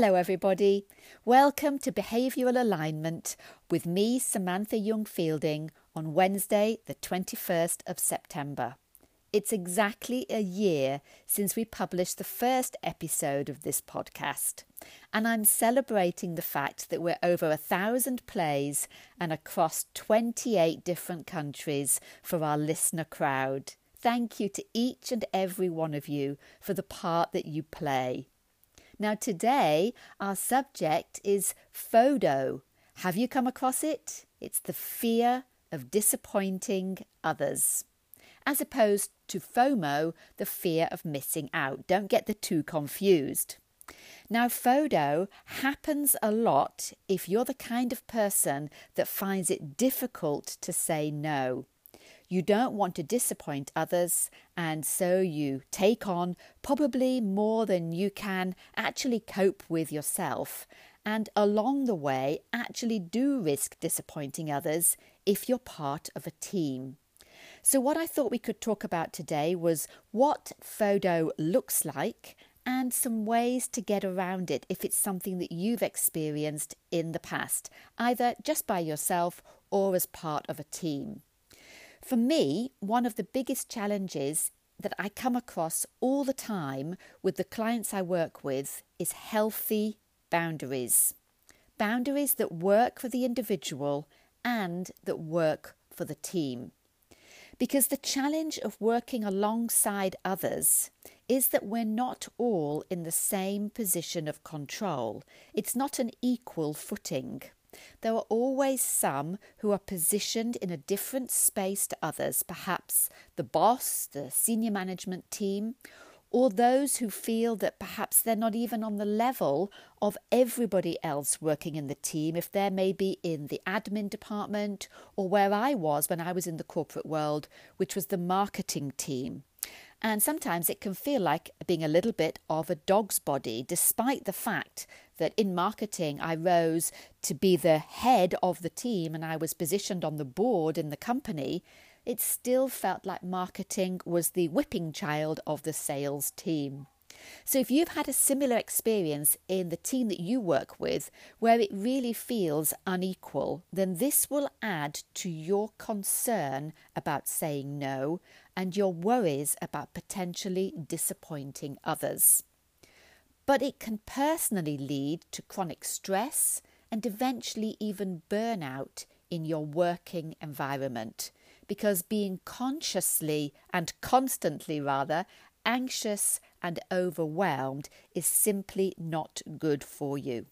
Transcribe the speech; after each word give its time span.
Hello, 0.00 0.14
everybody. 0.14 0.86
Welcome 1.24 1.80
to 1.80 1.90
Behavioural 1.90 2.60
Alignment 2.60 3.34
with 3.68 3.84
me, 3.84 4.20
Samantha 4.20 4.76
Young 4.76 5.04
Fielding, 5.04 5.72
on 5.92 6.14
Wednesday, 6.14 6.78
the 6.86 6.94
21st 6.94 7.80
of 7.84 7.98
September. 7.98 8.76
It's 9.32 9.52
exactly 9.52 10.24
a 10.30 10.40
year 10.40 11.00
since 11.26 11.56
we 11.56 11.64
published 11.64 12.18
the 12.18 12.22
first 12.22 12.76
episode 12.80 13.48
of 13.48 13.62
this 13.64 13.80
podcast, 13.80 14.62
and 15.12 15.26
I'm 15.26 15.44
celebrating 15.44 16.36
the 16.36 16.42
fact 16.42 16.90
that 16.90 17.02
we're 17.02 17.18
over 17.20 17.50
a 17.50 17.56
thousand 17.56 18.24
plays 18.28 18.86
and 19.18 19.32
across 19.32 19.86
28 19.94 20.84
different 20.84 21.26
countries 21.26 21.98
for 22.22 22.44
our 22.44 22.56
listener 22.56 23.02
crowd. 23.02 23.72
Thank 23.96 24.38
you 24.38 24.48
to 24.50 24.64
each 24.72 25.10
and 25.10 25.24
every 25.34 25.68
one 25.68 25.92
of 25.92 26.06
you 26.06 26.38
for 26.60 26.72
the 26.72 26.84
part 26.84 27.32
that 27.32 27.46
you 27.46 27.64
play. 27.64 28.28
Now, 28.98 29.14
today 29.14 29.94
our 30.18 30.34
subject 30.34 31.20
is 31.22 31.54
FODO. 31.72 32.62
Have 32.96 33.16
you 33.16 33.28
come 33.28 33.46
across 33.46 33.84
it? 33.84 34.24
It's 34.40 34.58
the 34.58 34.72
fear 34.72 35.44
of 35.70 35.90
disappointing 35.90 36.98
others, 37.22 37.84
as 38.44 38.60
opposed 38.60 39.10
to 39.28 39.38
FOMO, 39.38 40.14
the 40.36 40.46
fear 40.46 40.88
of 40.90 41.04
missing 41.04 41.48
out. 41.54 41.86
Don't 41.86 42.08
get 42.08 42.26
the 42.26 42.34
two 42.34 42.64
confused. 42.64 43.56
Now, 44.28 44.48
FODO 44.48 45.28
happens 45.44 46.16
a 46.20 46.32
lot 46.32 46.92
if 47.06 47.28
you're 47.28 47.44
the 47.44 47.54
kind 47.54 47.92
of 47.92 48.06
person 48.08 48.68
that 48.96 49.06
finds 49.06 49.48
it 49.48 49.76
difficult 49.76 50.56
to 50.60 50.72
say 50.72 51.12
no. 51.12 51.66
You 52.30 52.42
don't 52.42 52.74
want 52.74 52.94
to 52.96 53.02
disappoint 53.02 53.72
others, 53.74 54.30
and 54.54 54.84
so 54.84 55.20
you 55.20 55.62
take 55.70 56.06
on 56.06 56.36
probably 56.60 57.22
more 57.22 57.64
than 57.64 57.90
you 57.90 58.10
can 58.10 58.54
actually 58.76 59.20
cope 59.20 59.62
with 59.66 59.90
yourself, 59.90 60.66
and 61.06 61.30
along 61.34 61.86
the 61.86 61.94
way, 61.94 62.40
actually 62.52 62.98
do 62.98 63.40
risk 63.40 63.80
disappointing 63.80 64.50
others 64.50 64.98
if 65.24 65.48
you're 65.48 65.58
part 65.58 66.10
of 66.14 66.26
a 66.26 66.32
team. 66.32 66.98
So, 67.62 67.80
what 67.80 67.96
I 67.96 68.06
thought 68.06 68.30
we 68.30 68.38
could 68.38 68.60
talk 68.60 68.84
about 68.84 69.14
today 69.14 69.54
was 69.54 69.88
what 70.10 70.52
FODO 70.62 71.30
looks 71.38 71.86
like 71.86 72.36
and 72.66 72.92
some 72.92 73.24
ways 73.24 73.66
to 73.68 73.80
get 73.80 74.04
around 74.04 74.50
it 74.50 74.66
if 74.68 74.84
it's 74.84 74.98
something 74.98 75.38
that 75.38 75.50
you've 75.50 75.82
experienced 75.82 76.74
in 76.90 77.12
the 77.12 77.18
past, 77.18 77.70
either 77.96 78.34
just 78.42 78.66
by 78.66 78.80
yourself 78.80 79.42
or 79.70 79.94
as 79.94 80.04
part 80.04 80.44
of 80.46 80.60
a 80.60 80.64
team. 80.64 81.22
For 82.04 82.16
me, 82.16 82.72
one 82.80 83.06
of 83.06 83.16
the 83.16 83.24
biggest 83.24 83.68
challenges 83.68 84.50
that 84.80 84.94
I 84.98 85.08
come 85.08 85.36
across 85.36 85.86
all 86.00 86.24
the 86.24 86.32
time 86.32 86.96
with 87.22 87.36
the 87.36 87.44
clients 87.44 87.92
I 87.92 88.02
work 88.02 88.44
with 88.44 88.82
is 88.98 89.12
healthy 89.12 89.98
boundaries. 90.30 91.14
Boundaries 91.78 92.34
that 92.34 92.52
work 92.52 93.00
for 93.00 93.08
the 93.08 93.24
individual 93.24 94.08
and 94.44 94.90
that 95.04 95.18
work 95.18 95.76
for 95.90 96.04
the 96.04 96.14
team. 96.14 96.72
Because 97.58 97.88
the 97.88 97.96
challenge 97.96 98.58
of 98.58 98.80
working 98.80 99.24
alongside 99.24 100.14
others 100.24 100.90
is 101.28 101.48
that 101.48 101.66
we're 101.66 101.84
not 101.84 102.28
all 102.38 102.84
in 102.88 103.02
the 103.02 103.10
same 103.10 103.68
position 103.68 104.28
of 104.28 104.44
control. 104.44 105.24
It's 105.52 105.74
not 105.74 105.98
an 105.98 106.12
equal 106.22 106.72
footing. 106.72 107.42
There 108.00 108.14
are 108.14 108.24
always 108.28 108.82
some 108.82 109.38
who 109.58 109.72
are 109.72 109.78
positioned 109.78 110.56
in 110.56 110.70
a 110.70 110.76
different 110.76 111.30
space 111.30 111.86
to 111.88 111.96
others, 112.02 112.42
perhaps 112.42 113.10
the 113.36 113.44
boss, 113.44 114.08
the 114.10 114.30
senior 114.30 114.70
management 114.70 115.30
team, 115.30 115.74
or 116.30 116.50
those 116.50 116.96
who 116.96 117.08
feel 117.08 117.56
that 117.56 117.78
perhaps 117.78 118.20
they're 118.20 118.36
not 118.36 118.54
even 118.54 118.84
on 118.84 118.96
the 118.96 119.04
level 119.04 119.72
of 120.02 120.18
everybody 120.30 120.98
else 121.02 121.40
working 121.40 121.74
in 121.74 121.86
the 121.86 121.94
team, 121.94 122.36
if 122.36 122.52
they're 122.52 122.70
maybe 122.70 123.18
in 123.22 123.46
the 123.46 123.60
admin 123.66 124.10
department 124.10 124.88
or 125.16 125.28
where 125.28 125.52
I 125.52 125.74
was 125.74 126.08
when 126.08 126.20
I 126.20 126.32
was 126.32 126.46
in 126.46 126.58
the 126.58 126.64
corporate 126.64 127.06
world, 127.06 127.48
which 127.78 127.94
was 127.94 128.06
the 128.06 128.18
marketing 128.18 128.92
team. 128.96 129.44
And 130.00 130.22
sometimes 130.22 130.70
it 130.70 130.80
can 130.80 130.94
feel 130.94 131.20
like 131.20 131.50
being 131.66 131.82
a 131.82 131.88
little 131.88 132.12
bit 132.12 132.38
of 132.48 132.70
a 132.70 132.76
dog's 132.76 133.18
body, 133.18 133.64
despite 133.66 134.26
the 134.26 134.32
fact 134.32 134.86
that 135.18 135.34
in 135.36 135.54
marketing 135.54 136.20
I 136.20 136.34
rose 136.34 136.90
to 137.22 137.34
be 137.34 137.56
the 137.56 137.78
head 137.78 138.34
of 138.42 138.62
the 138.62 138.70
team 138.70 139.14
and 139.14 139.24
I 139.24 139.36
was 139.36 139.54
positioned 139.54 140.04
on 140.04 140.16
the 140.16 140.24
board 140.24 140.78
in 140.78 140.88
the 140.88 140.96
company. 140.96 141.62
It 142.06 142.20
still 142.20 142.68
felt 142.68 143.04
like 143.04 143.22
marketing 143.22 144.00
was 144.04 144.30
the 144.30 144.48
whipping 144.48 144.92
child 144.92 145.40
of 145.46 145.62
the 145.62 145.72
sales 145.72 146.30
team. 146.32 146.86
So, 147.44 147.58
if 147.58 147.70
you've 147.70 147.88
had 147.88 148.08
a 148.08 148.12
similar 148.12 148.56
experience 148.56 149.36
in 149.48 149.68
the 149.68 149.76
team 149.76 150.08
that 150.08 150.20
you 150.20 150.40
work 150.40 150.78
with 150.78 151.10
where 151.38 151.60
it 151.60 151.70
really 151.72 152.12
feels 152.12 152.72
unequal, 152.86 153.64
then 153.72 153.94
this 153.94 154.30
will 154.30 154.48
add 154.62 155.02
to 155.14 155.28
your 155.28 155.70
concern 155.78 156.72
about 156.94 157.28
saying 157.28 157.78
no 157.78 158.20
and 158.56 158.76
your 158.76 158.92
worries 158.92 159.56
about 159.60 159.94
potentially 159.94 160.72
disappointing 160.86 161.78
others. 161.84 162.44
But 163.48 163.62
it 163.62 163.78
can 163.80 164.00
personally 164.04 164.76
lead 164.76 165.24
to 165.32 165.40
chronic 165.40 165.82
stress 165.82 166.60
and 166.90 167.06
eventually 167.06 167.78
even 167.80 168.20
burnout 168.28 169.06
in 169.30 169.46
your 169.46 169.64
working 169.64 170.34
environment 170.42 171.30
because 171.66 172.02
being 172.02 172.40
consciously 172.44 173.54
and 173.72 173.98
constantly 174.02 174.82
rather 174.82 175.24
anxious 175.64 176.40
and 176.62 176.78
overwhelmed 176.92 177.88
is 178.14 178.26
simply 178.26 178.92
not 178.98 179.40
good 179.58 179.82
for 179.82 180.18
you. 180.18 180.44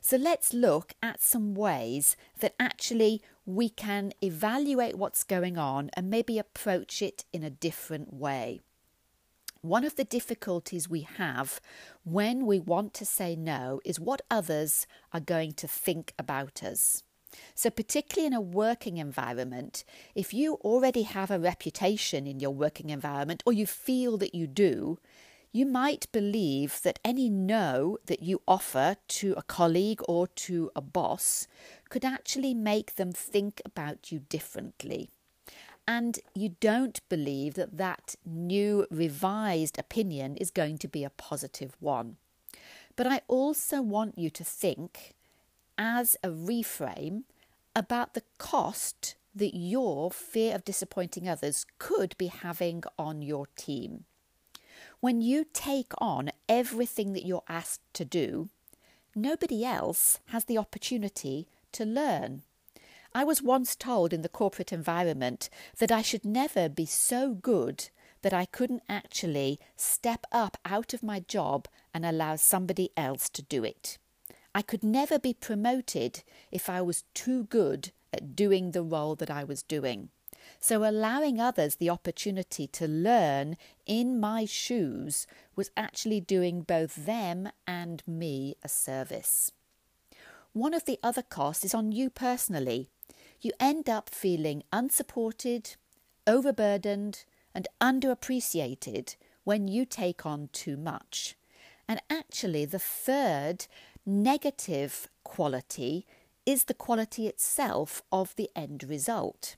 So 0.00 0.16
let's 0.16 0.54
look 0.54 0.92
at 1.02 1.20
some 1.20 1.52
ways 1.56 2.16
that 2.38 2.54
actually 2.60 3.22
we 3.44 3.68
can 3.68 4.12
evaluate 4.22 4.96
what's 4.96 5.24
going 5.24 5.58
on 5.58 5.90
and 5.94 6.08
maybe 6.08 6.38
approach 6.38 7.02
it 7.02 7.24
in 7.32 7.42
a 7.42 7.50
different 7.50 8.12
way. 8.14 8.60
One 9.66 9.82
of 9.82 9.96
the 9.96 10.04
difficulties 10.04 10.88
we 10.88 11.00
have 11.00 11.60
when 12.04 12.46
we 12.46 12.60
want 12.60 12.94
to 12.94 13.04
say 13.04 13.34
no 13.34 13.80
is 13.84 13.98
what 13.98 14.22
others 14.30 14.86
are 15.12 15.18
going 15.18 15.54
to 15.54 15.66
think 15.66 16.14
about 16.16 16.62
us. 16.62 17.02
So, 17.56 17.70
particularly 17.70 18.28
in 18.28 18.32
a 18.32 18.40
working 18.40 18.98
environment, 18.98 19.82
if 20.14 20.32
you 20.32 20.54
already 20.62 21.02
have 21.02 21.32
a 21.32 21.40
reputation 21.40 22.28
in 22.28 22.38
your 22.38 22.52
working 22.52 22.90
environment 22.90 23.42
or 23.44 23.52
you 23.52 23.66
feel 23.66 24.16
that 24.18 24.36
you 24.36 24.46
do, 24.46 25.00
you 25.50 25.66
might 25.66 26.12
believe 26.12 26.80
that 26.82 27.00
any 27.04 27.28
no 27.28 27.98
that 28.06 28.22
you 28.22 28.42
offer 28.46 28.94
to 29.08 29.34
a 29.36 29.42
colleague 29.42 30.00
or 30.06 30.28
to 30.28 30.70
a 30.76 30.80
boss 30.80 31.48
could 31.88 32.04
actually 32.04 32.54
make 32.54 32.94
them 32.94 33.10
think 33.10 33.60
about 33.64 34.12
you 34.12 34.20
differently. 34.20 35.10
And 35.88 36.18
you 36.34 36.56
don't 36.60 37.00
believe 37.08 37.54
that 37.54 37.76
that 37.76 38.16
new 38.24 38.86
revised 38.90 39.78
opinion 39.78 40.36
is 40.36 40.50
going 40.50 40.78
to 40.78 40.88
be 40.88 41.04
a 41.04 41.10
positive 41.10 41.76
one. 41.78 42.16
But 42.96 43.06
I 43.06 43.20
also 43.28 43.82
want 43.82 44.18
you 44.18 44.30
to 44.30 44.44
think 44.44 45.14
as 45.78 46.16
a 46.24 46.28
reframe 46.28 47.22
about 47.74 48.14
the 48.14 48.22
cost 48.38 49.14
that 49.34 49.54
your 49.54 50.10
fear 50.10 50.54
of 50.54 50.64
disappointing 50.64 51.28
others 51.28 51.66
could 51.78 52.16
be 52.16 52.28
having 52.28 52.82
on 52.98 53.20
your 53.20 53.46
team. 53.54 54.04
When 55.00 55.20
you 55.20 55.46
take 55.52 55.92
on 55.98 56.30
everything 56.48 57.12
that 57.12 57.26
you're 57.26 57.42
asked 57.48 57.82
to 57.94 58.04
do, 58.04 58.48
nobody 59.14 59.64
else 59.64 60.18
has 60.28 60.46
the 60.46 60.56
opportunity 60.56 61.46
to 61.72 61.84
learn. 61.84 62.42
I 63.16 63.24
was 63.24 63.40
once 63.40 63.74
told 63.74 64.12
in 64.12 64.20
the 64.20 64.28
corporate 64.28 64.74
environment 64.74 65.48
that 65.78 65.90
I 65.90 66.02
should 66.02 66.26
never 66.26 66.68
be 66.68 66.84
so 66.84 67.32
good 67.32 67.88
that 68.20 68.34
I 68.34 68.44
couldn't 68.44 68.82
actually 68.90 69.58
step 69.74 70.26
up 70.32 70.58
out 70.66 70.92
of 70.92 71.02
my 71.02 71.20
job 71.20 71.66
and 71.94 72.04
allow 72.04 72.36
somebody 72.36 72.90
else 72.94 73.30
to 73.30 73.40
do 73.40 73.64
it. 73.64 73.96
I 74.54 74.60
could 74.60 74.84
never 74.84 75.18
be 75.18 75.32
promoted 75.32 76.24
if 76.52 76.68
I 76.68 76.82
was 76.82 77.04
too 77.14 77.44
good 77.44 77.90
at 78.12 78.36
doing 78.36 78.72
the 78.72 78.82
role 78.82 79.14
that 79.14 79.30
I 79.30 79.44
was 79.44 79.62
doing. 79.62 80.10
So, 80.60 80.84
allowing 80.84 81.40
others 81.40 81.76
the 81.76 81.88
opportunity 81.88 82.66
to 82.66 82.86
learn 82.86 83.56
in 83.86 84.20
my 84.20 84.44
shoes 84.44 85.26
was 85.56 85.70
actually 85.74 86.20
doing 86.20 86.60
both 86.60 87.06
them 87.06 87.48
and 87.66 88.02
me 88.06 88.56
a 88.62 88.68
service. 88.68 89.52
One 90.52 90.74
of 90.74 90.84
the 90.84 90.98
other 91.02 91.22
costs 91.22 91.64
is 91.64 91.74
on 91.74 91.92
you 91.92 92.10
personally. 92.10 92.90
You 93.40 93.52
end 93.60 93.88
up 93.88 94.08
feeling 94.08 94.62
unsupported, 94.72 95.76
overburdened, 96.26 97.24
and 97.54 97.68
underappreciated 97.80 99.16
when 99.44 99.68
you 99.68 99.84
take 99.84 100.26
on 100.26 100.48
too 100.52 100.76
much. 100.76 101.36
And 101.88 102.00
actually, 102.10 102.64
the 102.64 102.78
third 102.78 103.66
negative 104.04 105.08
quality 105.24 106.06
is 106.44 106.64
the 106.64 106.74
quality 106.74 107.26
itself 107.26 108.02
of 108.10 108.34
the 108.36 108.50
end 108.56 108.84
result. 108.84 109.56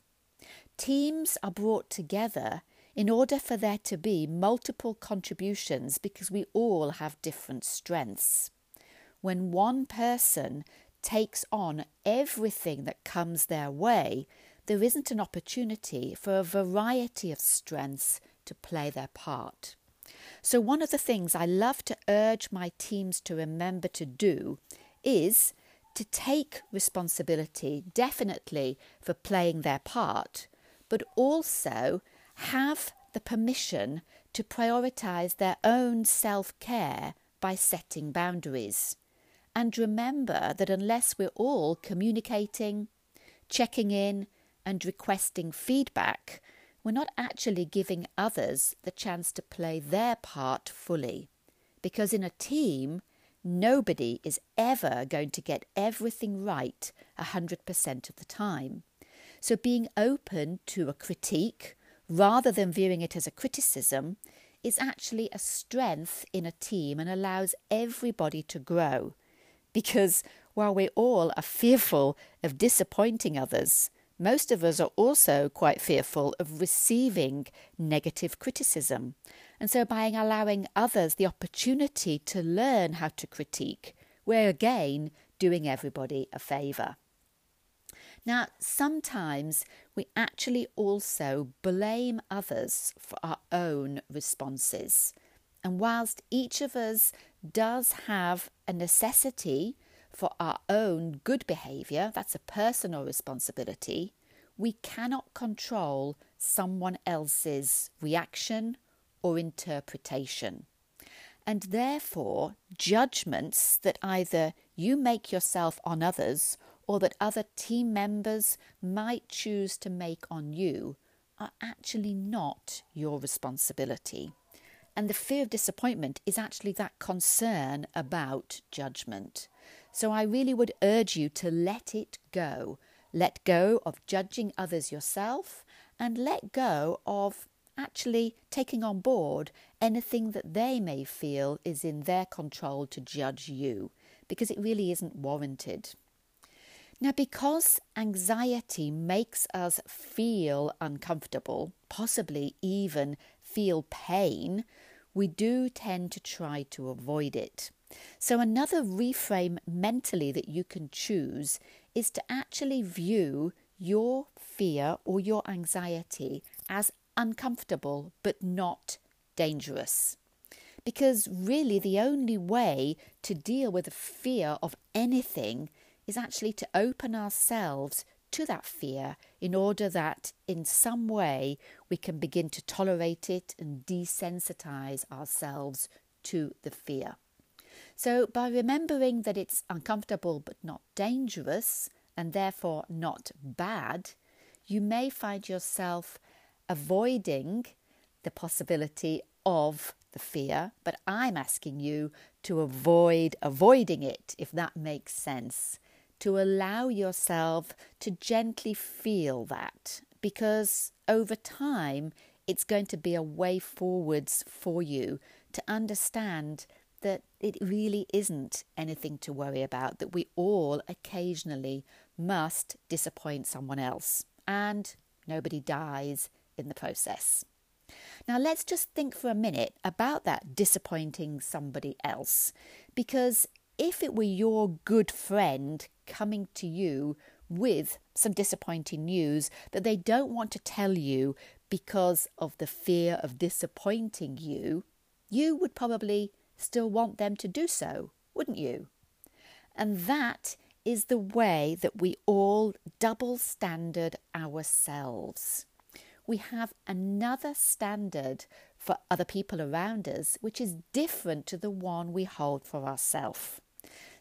Teams 0.76 1.36
are 1.42 1.50
brought 1.50 1.90
together 1.90 2.62
in 2.94 3.08
order 3.10 3.38
for 3.38 3.56
there 3.56 3.78
to 3.78 3.96
be 3.96 4.26
multiple 4.26 4.94
contributions 4.94 5.98
because 5.98 6.30
we 6.30 6.44
all 6.52 6.90
have 6.92 7.20
different 7.22 7.64
strengths. 7.64 8.50
when 9.20 9.50
one 9.50 9.86
person 9.86 10.64
takes 11.02 11.44
on 11.52 11.84
everything 12.04 12.84
that 12.84 13.04
comes 13.04 13.46
their 13.46 13.70
way, 13.70 14.26
there 14.66 14.82
isn't 14.82 15.10
an 15.10 15.20
opportunity 15.20 16.14
for 16.14 16.38
a 16.38 16.44
variety 16.44 17.32
of 17.32 17.40
strengths 17.40 18.20
to 18.44 18.54
play 18.54 18.90
their 18.90 19.08
part. 19.14 19.76
So, 20.42 20.60
one 20.60 20.82
of 20.82 20.90
the 20.90 20.98
things 20.98 21.34
I 21.34 21.46
love 21.46 21.84
to 21.86 21.96
urge 22.08 22.50
my 22.50 22.72
teams 22.78 23.20
to 23.22 23.34
remember 23.34 23.88
to 23.88 24.06
do 24.06 24.58
is 25.04 25.52
to 25.94 26.04
take 26.04 26.62
responsibility, 26.72 27.82
definitely 27.92 28.78
for 29.00 29.14
playing 29.14 29.62
their 29.62 29.80
part, 29.80 30.46
but 30.88 31.02
also 31.16 32.02
have 32.34 32.92
the 33.14 33.20
permission 33.20 34.02
to 34.32 34.44
prioritize 34.44 35.36
their 35.36 35.56
own 35.64 36.04
self 36.04 36.58
care 36.60 37.14
by 37.40 37.54
setting 37.54 38.12
boundaries. 38.12 38.96
And 39.58 39.76
remember 39.76 40.54
that 40.56 40.70
unless 40.70 41.18
we're 41.18 41.34
all 41.34 41.74
communicating, 41.74 42.86
checking 43.48 43.90
in, 43.90 44.28
and 44.64 44.84
requesting 44.84 45.50
feedback, 45.50 46.40
we're 46.84 46.92
not 46.92 47.08
actually 47.18 47.64
giving 47.64 48.06
others 48.16 48.76
the 48.84 48.92
chance 48.92 49.32
to 49.32 49.42
play 49.42 49.80
their 49.80 50.14
part 50.14 50.68
fully. 50.68 51.28
Because 51.82 52.12
in 52.12 52.22
a 52.22 52.30
team, 52.38 53.02
nobody 53.42 54.20
is 54.22 54.38
ever 54.56 55.04
going 55.04 55.30
to 55.30 55.42
get 55.42 55.64
everything 55.74 56.44
right 56.44 56.92
100% 57.18 58.08
of 58.08 58.14
the 58.14 58.24
time. 58.26 58.84
So 59.40 59.56
being 59.56 59.88
open 59.96 60.60
to 60.66 60.88
a 60.88 60.94
critique 60.94 61.76
rather 62.08 62.52
than 62.52 62.70
viewing 62.70 63.00
it 63.00 63.16
as 63.16 63.26
a 63.26 63.32
criticism 63.32 64.18
is 64.62 64.78
actually 64.78 65.28
a 65.32 65.38
strength 65.40 66.24
in 66.32 66.46
a 66.46 66.52
team 66.52 67.00
and 67.00 67.10
allows 67.10 67.56
everybody 67.72 68.44
to 68.44 68.60
grow. 68.60 69.14
Because 69.78 70.24
while 70.54 70.74
we 70.74 70.88
all 70.96 71.32
are 71.36 71.42
fearful 71.42 72.18
of 72.42 72.58
disappointing 72.58 73.38
others, 73.38 73.90
most 74.18 74.50
of 74.50 74.64
us 74.64 74.80
are 74.80 74.90
also 74.96 75.48
quite 75.48 75.80
fearful 75.80 76.34
of 76.40 76.60
receiving 76.60 77.46
negative 77.78 78.40
criticism. 78.40 79.14
And 79.60 79.70
so, 79.70 79.84
by 79.84 80.06
allowing 80.08 80.66
others 80.74 81.14
the 81.14 81.26
opportunity 81.26 82.18
to 82.18 82.42
learn 82.42 82.94
how 82.94 83.10
to 83.18 83.28
critique, 83.28 83.94
we're 84.26 84.48
again 84.48 85.12
doing 85.38 85.68
everybody 85.68 86.26
a 86.32 86.40
favour. 86.40 86.96
Now, 88.26 88.48
sometimes 88.58 89.64
we 89.94 90.06
actually 90.16 90.66
also 90.74 91.50
blame 91.62 92.20
others 92.32 92.94
for 92.98 93.16
our 93.22 93.38
own 93.52 94.00
responses. 94.12 95.14
And 95.64 95.80
whilst 95.80 96.22
each 96.30 96.60
of 96.60 96.76
us 96.76 97.12
does 97.52 97.92
have 98.06 98.50
a 98.66 98.72
necessity 98.72 99.76
for 100.12 100.30
our 100.40 100.58
own 100.68 101.20
good 101.24 101.46
behaviour, 101.46 102.12
that's 102.14 102.34
a 102.34 102.40
personal 102.40 103.04
responsibility, 103.04 104.14
we 104.56 104.72
cannot 104.72 105.34
control 105.34 106.16
someone 106.36 106.98
else's 107.06 107.90
reaction 108.00 108.76
or 109.22 109.38
interpretation. 109.38 110.66
And 111.46 111.62
therefore, 111.62 112.56
judgments 112.76 113.78
that 113.78 113.98
either 114.02 114.52
you 114.76 114.96
make 114.96 115.32
yourself 115.32 115.80
on 115.84 116.02
others 116.02 116.58
or 116.86 116.98
that 117.00 117.14
other 117.20 117.44
team 117.56 117.92
members 117.92 118.58
might 118.82 119.28
choose 119.28 119.76
to 119.78 119.90
make 119.90 120.24
on 120.30 120.52
you 120.52 120.96
are 121.38 121.52
actually 121.62 122.14
not 122.14 122.82
your 122.92 123.18
responsibility. 123.18 124.32
And 124.98 125.08
the 125.08 125.14
fear 125.14 125.44
of 125.44 125.50
disappointment 125.50 126.20
is 126.26 126.38
actually 126.38 126.72
that 126.72 126.98
concern 126.98 127.86
about 127.94 128.62
judgment. 128.72 129.46
So 129.92 130.10
I 130.10 130.22
really 130.22 130.52
would 130.52 130.72
urge 130.82 131.14
you 131.14 131.28
to 131.28 131.52
let 131.52 131.94
it 131.94 132.18
go. 132.32 132.80
Let 133.12 133.38
go 133.44 133.80
of 133.86 134.04
judging 134.08 134.52
others 134.58 134.90
yourself 134.90 135.64
and 136.00 136.18
let 136.18 136.50
go 136.50 136.98
of 137.06 137.46
actually 137.76 138.34
taking 138.50 138.82
on 138.82 138.98
board 138.98 139.52
anything 139.80 140.32
that 140.32 140.52
they 140.52 140.80
may 140.80 141.04
feel 141.04 141.60
is 141.64 141.84
in 141.84 142.00
their 142.00 142.26
control 142.26 142.84
to 142.88 143.00
judge 143.00 143.48
you, 143.48 143.92
because 144.26 144.50
it 144.50 144.58
really 144.58 144.90
isn't 144.90 145.14
warranted. 145.14 145.94
Now, 147.00 147.12
because 147.12 147.78
anxiety 147.96 148.90
makes 148.90 149.46
us 149.54 149.80
feel 149.86 150.72
uncomfortable, 150.80 151.70
possibly 151.88 152.56
even 152.60 153.16
feel 153.40 153.86
pain, 153.88 154.64
we 155.18 155.26
do 155.26 155.68
tend 155.68 156.12
to 156.12 156.20
try 156.20 156.64
to 156.70 156.88
avoid 156.88 157.34
it. 157.36 157.70
So, 158.18 158.38
another 158.38 158.82
reframe 158.82 159.58
mentally 159.66 160.30
that 160.32 160.48
you 160.48 160.62
can 160.62 160.88
choose 160.92 161.58
is 161.94 162.10
to 162.12 162.22
actually 162.30 162.82
view 162.82 163.52
your 163.78 164.28
fear 164.38 164.96
or 165.04 165.18
your 165.18 165.42
anxiety 165.48 166.42
as 166.68 166.92
uncomfortable 167.16 168.12
but 168.22 168.42
not 168.42 168.98
dangerous. 169.36 170.16
Because 170.84 171.28
really, 171.30 171.78
the 171.78 171.98
only 171.98 172.38
way 172.38 172.96
to 173.22 173.34
deal 173.34 173.72
with 173.72 173.86
the 173.86 173.90
fear 173.90 174.58
of 174.62 174.76
anything 174.94 175.70
is 176.06 176.16
actually 176.16 176.52
to 176.54 176.68
open 176.74 177.14
ourselves 177.14 178.04
to 178.32 178.46
that 178.46 178.64
fear 178.64 179.16
in 179.40 179.54
order 179.54 179.88
that 179.88 180.32
in 180.46 180.64
some 180.64 181.08
way 181.08 181.58
we 181.88 181.96
can 181.96 182.18
begin 182.18 182.48
to 182.50 182.64
tolerate 182.64 183.30
it 183.30 183.54
and 183.58 183.84
desensitize 183.86 185.04
ourselves 185.10 185.88
to 186.24 186.54
the 186.62 186.70
fear. 186.70 187.16
So, 187.96 188.26
by 188.26 188.48
remembering 188.48 189.22
that 189.22 189.36
it's 189.36 189.64
uncomfortable 189.68 190.40
but 190.40 190.56
not 190.62 190.82
dangerous 190.94 191.90
and 192.16 192.32
therefore 192.32 192.84
not 192.88 193.30
bad, 193.42 194.10
you 194.66 194.80
may 194.80 195.10
find 195.10 195.48
yourself 195.48 196.18
avoiding 196.68 197.66
the 198.22 198.30
possibility 198.30 199.22
of 199.46 199.94
the 200.12 200.18
fear, 200.18 200.72
but 200.84 200.96
I'm 201.06 201.36
asking 201.36 201.80
you 201.80 202.12
to 202.42 202.60
avoid 202.60 203.36
avoiding 203.40 204.02
it, 204.02 204.34
if 204.38 204.50
that 204.52 204.76
makes 204.76 205.14
sense 205.14 205.78
to 206.20 206.38
allow 206.38 206.88
yourself 206.88 207.72
to 208.00 208.10
gently 208.10 208.74
feel 208.74 209.44
that 209.46 210.00
because 210.20 210.92
over 211.06 211.36
time 211.36 212.12
it's 212.46 212.64
going 212.64 212.86
to 212.86 212.96
be 212.96 213.14
a 213.14 213.22
way 213.22 213.58
forwards 213.58 214.44
for 214.48 214.82
you 214.82 215.20
to 215.52 215.62
understand 215.68 216.66
that 217.02 217.22
it 217.40 217.56
really 217.60 218.06
isn't 218.12 218.64
anything 218.76 219.18
to 219.18 219.32
worry 219.32 219.62
about, 219.62 219.98
that 219.98 220.12
we 220.12 220.26
all 220.34 220.82
occasionally 220.88 221.84
must 222.16 222.76
disappoint 222.88 223.46
someone 223.46 223.78
else, 223.78 224.24
and 224.46 224.96
nobody 225.26 225.60
dies 225.60 226.28
in 226.56 226.68
the 226.68 226.74
process. 226.74 227.44
Now, 228.26 228.38
let's 228.38 228.64
just 228.64 228.90
think 228.94 229.14
for 229.14 229.30
a 229.30 229.34
minute 229.34 229.74
about 229.84 230.24
that 230.24 230.56
disappointing 230.56 231.40
somebody 231.40 231.96
else, 232.02 232.52
because 232.94 233.46
if 233.78 234.02
it 234.02 234.14
were 234.14 234.24
your 234.24 234.78
good 234.84 235.10
friend 235.10 235.86
coming 236.08 236.48
to 236.54 236.66
you 236.66 237.16
with 237.48 237.98
some 238.14 238.32
disappointing 238.32 239.04
news 239.04 239.50
that 239.72 239.84
they 239.84 239.96
don't 239.96 240.34
want 240.34 240.50
to 240.50 240.58
tell 240.58 240.98
you 240.98 241.36
because 241.70 242.26
of 242.38 242.56
the 242.58 242.66
fear 242.66 243.20
of 243.22 243.38
disappointing 243.38 244.38
you, 244.38 244.84
you 245.30 245.54
would 245.56 245.74
probably 245.74 246.32
still 246.56 246.90
want 246.90 247.18
them 247.18 247.36
to 247.36 247.48
do 247.48 247.66
so, 247.66 248.10
wouldn't 248.34 248.58
you? 248.58 248.88
And 249.76 250.00
that 250.00 250.56
is 250.84 251.04
the 251.04 251.18
way 251.18 251.76
that 251.80 252.00
we 252.00 252.16
all 252.26 252.74
double 252.98 253.36
standard 253.36 254.16
ourselves. 254.34 255.66
We 256.26 256.38
have 256.38 256.72
another 256.86 257.52
standard 257.54 258.46
for 258.76 258.98
other 259.10 259.24
people 259.24 259.62
around 259.62 260.08
us, 260.08 260.36
which 260.40 260.60
is 260.60 260.76
different 260.92 261.46
to 261.46 261.56
the 261.56 261.70
one 261.70 262.12
we 262.12 262.24
hold 262.24 262.64
for 262.64 262.84
ourselves. 262.84 263.60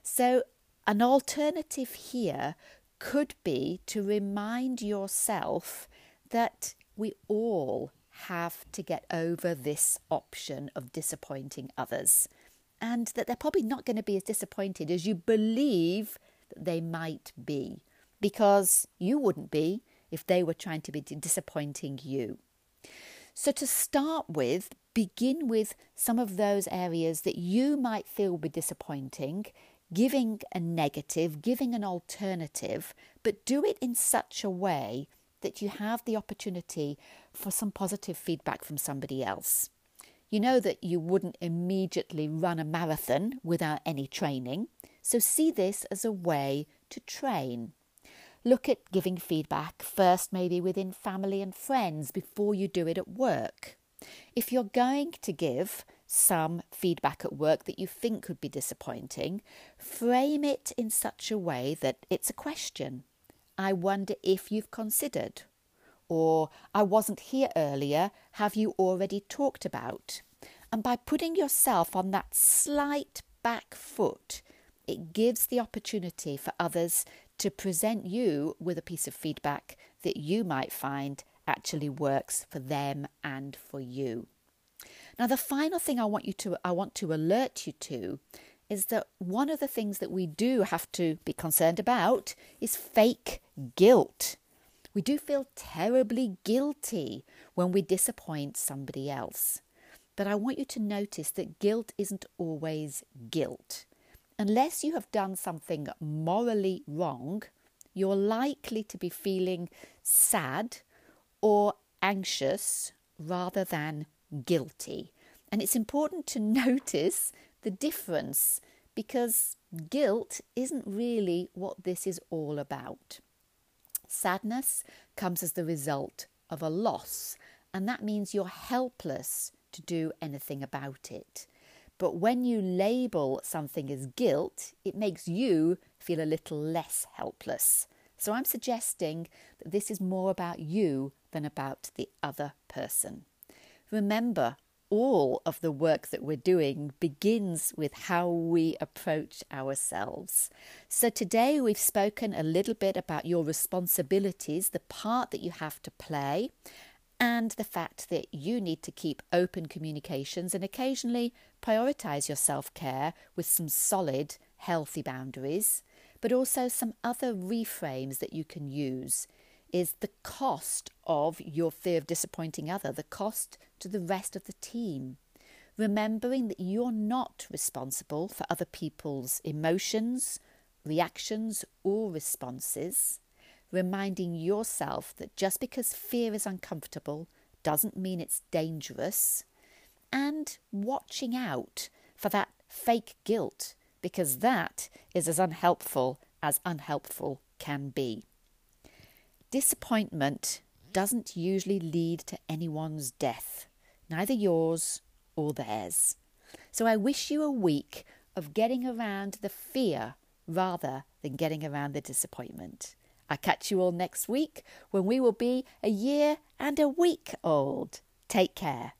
So, 0.03 0.44
an 0.88 1.01
alternative 1.01 1.94
here 1.94 2.56
could 2.98 3.36
be 3.44 3.82
to 3.86 4.01
remind 4.01 4.82
yourself 4.82 5.88
that 6.29 6.74
we 6.96 7.13
all 7.27 7.91
have 8.22 8.65
to 8.72 8.82
get 8.82 9.06
over 9.12 9.53
this 9.53 10.00
option 10.10 10.72
of 10.75 10.91
disappointing 10.91 11.70
others 11.77 12.27
and 12.82 13.08
that 13.15 13.27
they're 13.27 13.36
probably 13.36 13.62
not 13.62 13.86
going 13.86 13.98
to 13.98 14.03
be 14.03 14.17
as 14.17 14.24
disappointed 14.24 14.89
as 14.89 15.06
you 15.06 15.13
believe 15.13 16.17
that 16.50 16.65
they 16.65 16.82
might 16.82 17.34
be 17.44 17.84
because 18.22 18.88
you 18.98 19.20
wouldn't 19.20 19.51
be 19.51 19.84
if 20.10 20.25
they 20.25 20.41
were 20.41 20.53
trying 20.53 20.82
to 20.82 20.91
be 20.91 21.01
disappointing 21.01 22.00
you. 22.01 22.38
So, 23.34 23.51
to 23.51 23.67
start 23.67 24.25
with, 24.29 24.70
begin 24.96 25.48
with 25.48 25.75
some 25.96 26.17
of 26.17 26.38
those 26.38 26.67
areas 26.72 27.22
that 27.22 27.38
you 27.38 27.77
might 27.77 28.08
feel 28.08 28.32
would 28.32 28.41
be 28.41 28.50
disappointing 28.50 29.46
giving 29.94 30.41
a 30.53 30.60
negative, 30.60 31.41
giving 31.41 31.74
an 31.74 31.84
alternative, 31.84 32.94
but 33.24 33.46
do 33.46 33.63
it 33.63 33.77
in 33.82 33.96
such 33.96 34.44
a 34.44 34.50
way 34.50 35.08
that 35.41 35.62
you 35.62 35.70
have 35.70 36.03
the 36.06 36.15
opportunity 36.15 36.98
for 37.34 37.51
some 37.51 37.72
positive 37.72 38.17
feedback 38.17 38.63
from 38.63 38.77
somebody 38.77 39.24
else. 39.24 39.70
You 40.29 40.39
know 40.41 40.60
that 40.60 40.84
you 40.84 41.00
wouldn't 41.00 41.38
immediately 41.39 42.27
run 42.27 42.60
a 42.60 42.65
marathon 42.65 43.39
without 43.44 43.79
any 43.86 44.08
training. 44.08 44.67
So 45.01 45.20
see 45.20 45.51
this 45.51 45.86
as 45.86 46.03
a 46.03 46.12
way 46.12 46.67
to 46.89 47.00
train. 47.01 47.72
Look 48.44 48.67
at 48.67 48.91
giving 48.91 49.17
feedback 49.17 49.82
first, 49.82 50.34
maybe 50.34 50.60
within 50.60 50.91
family 50.91 51.41
and 51.41 51.56
friends, 51.56 52.12
before 52.12 52.53
you 52.53 52.67
do 52.67 52.88
it 52.88 52.98
at 52.98 53.08
work. 53.08 53.77
If 54.36 54.51
you're 54.51 54.63
going 54.65 55.13
to 55.22 55.34
give 55.34 55.86
some 56.07 56.61
feedback 56.71 57.23
at 57.23 57.33
work 57.33 57.65
that 57.65 57.77
you 57.77 57.85
think 57.85 58.23
could 58.23 58.41
be 58.41 58.49
disappointing, 58.49 59.41
frame 59.77 60.43
it 60.43 60.71
in 60.77 60.89
such 60.89 61.29
a 61.29 61.37
way 61.37 61.77
that 61.81 62.05
it's 62.09 62.29
a 62.29 62.33
question. 62.33 63.03
I 63.57 63.73
wonder 63.73 64.15
if 64.23 64.51
you've 64.51 64.71
considered. 64.71 65.43
Or, 66.09 66.49
I 66.73 66.83
wasn't 66.83 67.19
here 67.19 67.49
earlier, 67.55 68.11
have 68.33 68.55
you 68.55 68.73
already 68.79 69.19
talked 69.27 69.65
about? 69.65 70.21
And 70.71 70.81
by 70.81 70.95
putting 70.95 71.35
yourself 71.35 71.95
on 71.95 72.11
that 72.11 72.33
slight 72.33 73.21
back 73.43 73.75
foot, 73.75 74.41
it 74.87 75.11
gives 75.11 75.47
the 75.47 75.59
opportunity 75.59 76.37
for 76.37 76.53
others 76.59 77.03
to 77.39 77.51
present 77.51 78.05
you 78.05 78.55
with 78.59 78.77
a 78.77 78.81
piece 78.81 79.07
of 79.07 79.13
feedback 79.13 79.75
that 80.03 80.17
you 80.17 80.43
might 80.43 80.71
find 80.71 81.23
actually 81.45 81.89
works 81.89 82.45
for 82.49 82.59
them 82.59 83.07
and 83.23 83.55
for 83.55 83.79
you. 83.79 84.27
Now 85.19 85.27
the 85.27 85.38
final 85.38 85.79
thing 85.79 86.00
I 86.00 86.05
want 86.05 86.25
you 86.25 86.33
to 86.33 86.57
I 86.63 86.71
want 86.71 86.93
to 86.95 87.13
alert 87.13 87.65
you 87.65 87.74
to 87.74 88.19
is 88.69 88.86
that 88.88 89.07
one 89.17 89.50
of 89.50 89.59
the 89.59 89.67
things 89.67 90.00
that 90.00 90.12
we 90.12 90.27
do 90.27 90.63
have 90.63 90.91
to 90.93 91.17
be 91.25 91.33
concerned 91.33 91.79
about 91.79 92.36
is 92.59 92.75
fake 92.75 93.41
guilt. 93.75 94.36
We 94.93 95.01
do 95.01 95.17
feel 95.17 95.47
terribly 95.55 96.38
guilty 96.43 97.24
when 97.55 97.71
we 97.71 97.81
disappoint 97.81 98.57
somebody 98.57 99.09
else. 99.09 99.62
But 100.15 100.27
I 100.27 100.36
want 100.36 100.59
you 100.59 100.65
to 100.65 100.79
notice 100.79 101.31
that 101.31 101.59
guilt 101.59 101.93
isn't 101.97 102.25
always 102.38 103.03
guilt. 103.29 103.86
Unless 104.39 104.83
you 104.83 104.93
have 104.93 105.12
done 105.12 105.36
something 105.36 105.88
morally 106.00 106.83
wrong, 106.88 107.43
you're 107.93 108.15
likely 108.15 108.83
to 108.83 108.97
be 108.97 109.09
feeling 109.09 109.69
sad 110.03 110.77
or 111.41 111.74
anxious 112.01 112.91
rather 113.17 113.63
than 113.63 114.07
guilty. 114.46 115.12
And 115.51 115.62
it's 115.62 115.75
important 115.75 116.27
to 116.27 116.39
notice 116.67 117.31
the 117.62 117.72
difference 117.72 118.62
because 118.96 119.57
guilt 119.89 120.41
isn't 120.55 120.84
really 120.86 121.50
what 121.53 121.84
this 121.84 122.07
is 122.07 122.19
all 122.29 122.60
about. 122.60 123.19
Sadness 124.07 124.84
comes 125.15 125.43
as 125.43 125.53
the 125.53 125.65
result 125.65 126.27
of 126.50 126.62
a 126.62 126.69
loss, 126.69 127.38
and 127.74 127.88
that 127.88 128.03
means 128.03 128.34
you're 128.34 128.48
helpless 128.48 129.51
to 129.74 129.81
do 129.81 130.12
anything 130.22 130.63
about 130.63 131.12
it. 131.12 131.46
But 131.98 132.15
when 132.15 132.46
you 132.46 132.62
label 132.62 133.41
something 133.43 133.91
as 133.91 134.07
guilt, 134.07 134.74
it 134.86 134.96
makes 134.96 135.27
you 135.27 135.77
feel 136.00 136.22
a 136.22 136.25
little 136.25 136.60
less 136.60 137.05
helpless. 137.13 137.88
So 138.17 138.34
I'm 138.34 138.46
suggesting 138.46 139.27
that 139.60 139.72
this 139.72 139.91
is 139.91 140.00
more 140.00 140.31
about 140.31 140.60
you 140.60 141.12
than 141.31 141.46
about 141.46 141.89
the 141.96 142.10
other 142.24 142.53
person. 142.67 143.25
Remember, 143.91 144.58
all 144.89 145.41
of 145.46 145.62
the 145.62 145.72
work 145.72 146.08
that 146.08 146.24
we're 146.24 146.38
doing 146.38 146.91
begins 147.00 147.74
with 147.77 147.94
how 147.94 148.29
we 148.29 148.75
approach 148.82 149.44
ourselves. 149.51 150.50
So, 150.89 151.10
today 151.10 151.62
we've 151.62 151.77
spoken 151.77 152.34
a 152.34 152.44
little 152.44 152.74
bit 152.74 152.98
about 152.98 153.25
your 153.25 153.44
responsibilities, 153.44 154.70
the 154.70 154.79
part 154.79 155.32
that 155.32 155.41
you 155.41 155.51
have 155.51 155.82
to 155.84 155.91
play, 155.91 156.51
and 157.20 157.51
the 157.51 157.63
fact 157.63 158.10
that 158.10 158.27
you 158.32 158.62
need 158.62 158.84
to 158.84 158.91
keep 158.91 159.24
open 159.34 159.65
communications 159.65 160.53
and 160.53 160.63
occasionally 160.63 161.34
prioritize 161.62 162.27
your 162.27 162.36
self 162.36 162.74
care 162.74 163.13
with 163.36 163.46
some 163.46 163.70
solid, 163.70 164.38
healthy 164.58 165.01
boundaries, 165.01 165.82
but 166.22 166.34
also 166.34 166.67
some 166.67 166.94
other 167.03 167.34
reframes 167.34 168.20
that 168.20 168.34
you 168.34 168.44
can 168.44 168.70
use 168.70 169.27
is 169.71 169.95
the 170.00 170.09
cost 170.24 170.91
of 171.05 171.39
your 171.41 171.71
fear 171.71 171.97
of 171.97 172.07
disappointing 172.07 172.69
other, 172.69 172.91
the 172.91 173.03
cost 173.03 173.57
to 173.79 173.88
the 173.88 174.00
rest 174.00 174.36
of 174.36 174.45
the 174.45 174.53
team. 174.62 175.17
Remembering 175.77 176.47
that 176.47 176.59
you're 176.59 176.91
not 176.91 177.45
responsible 177.51 178.27
for 178.27 178.45
other 178.50 178.65
people's 178.65 179.41
emotions, 179.43 180.39
reactions, 180.83 181.63
or 181.83 182.12
responses. 182.12 183.19
Reminding 183.71 184.33
yourself 184.33 185.13
that 185.17 185.36
just 185.36 185.59
because 185.59 185.93
fear 185.93 186.33
is 186.33 186.45
uncomfortable 186.45 187.27
doesn't 187.63 187.97
mean 187.97 188.19
it's 188.19 188.41
dangerous. 188.50 189.43
And 190.12 190.57
watching 190.71 191.36
out 191.36 191.89
for 192.15 192.29
that 192.29 192.50
fake 192.67 193.15
guilt, 193.24 193.75
because 194.01 194.38
that 194.38 194.89
is 195.13 195.27
as 195.27 195.38
unhelpful 195.38 196.19
as 196.41 196.59
unhelpful 196.65 197.41
can 197.59 197.89
be. 197.89 198.24
Disappointment 199.49 200.59
doesn't 200.91 201.37
usually 201.37 201.79
lead 201.79 202.19
to 202.19 202.37
anyone's 202.49 203.11
death, 203.11 203.67
neither 204.09 204.33
yours 204.33 205.01
or 205.37 205.53
theirs. 205.53 206.17
So 206.69 206.85
I 206.85 206.97
wish 206.97 207.31
you 207.31 207.43
a 207.43 207.51
week 207.51 208.03
of 208.35 208.53
getting 208.53 208.85
around 208.85 209.37
the 209.41 209.47
fear 209.47 210.15
rather 210.47 211.05
than 211.21 211.37
getting 211.37 211.65
around 211.65 211.93
the 211.93 212.01
disappointment. 212.01 212.95
I 213.29 213.37
catch 213.37 213.71
you 213.71 213.79
all 213.79 213.93
next 213.93 214.27
week 214.27 214.63
when 214.91 215.05
we 215.05 215.21
will 215.21 215.31
be 215.31 215.63
a 215.81 215.89
year 215.89 216.39
and 216.59 216.77
a 216.77 216.89
week 216.89 217.33
old. 217.41 218.01
Take 218.27 218.53
care. 218.53 218.93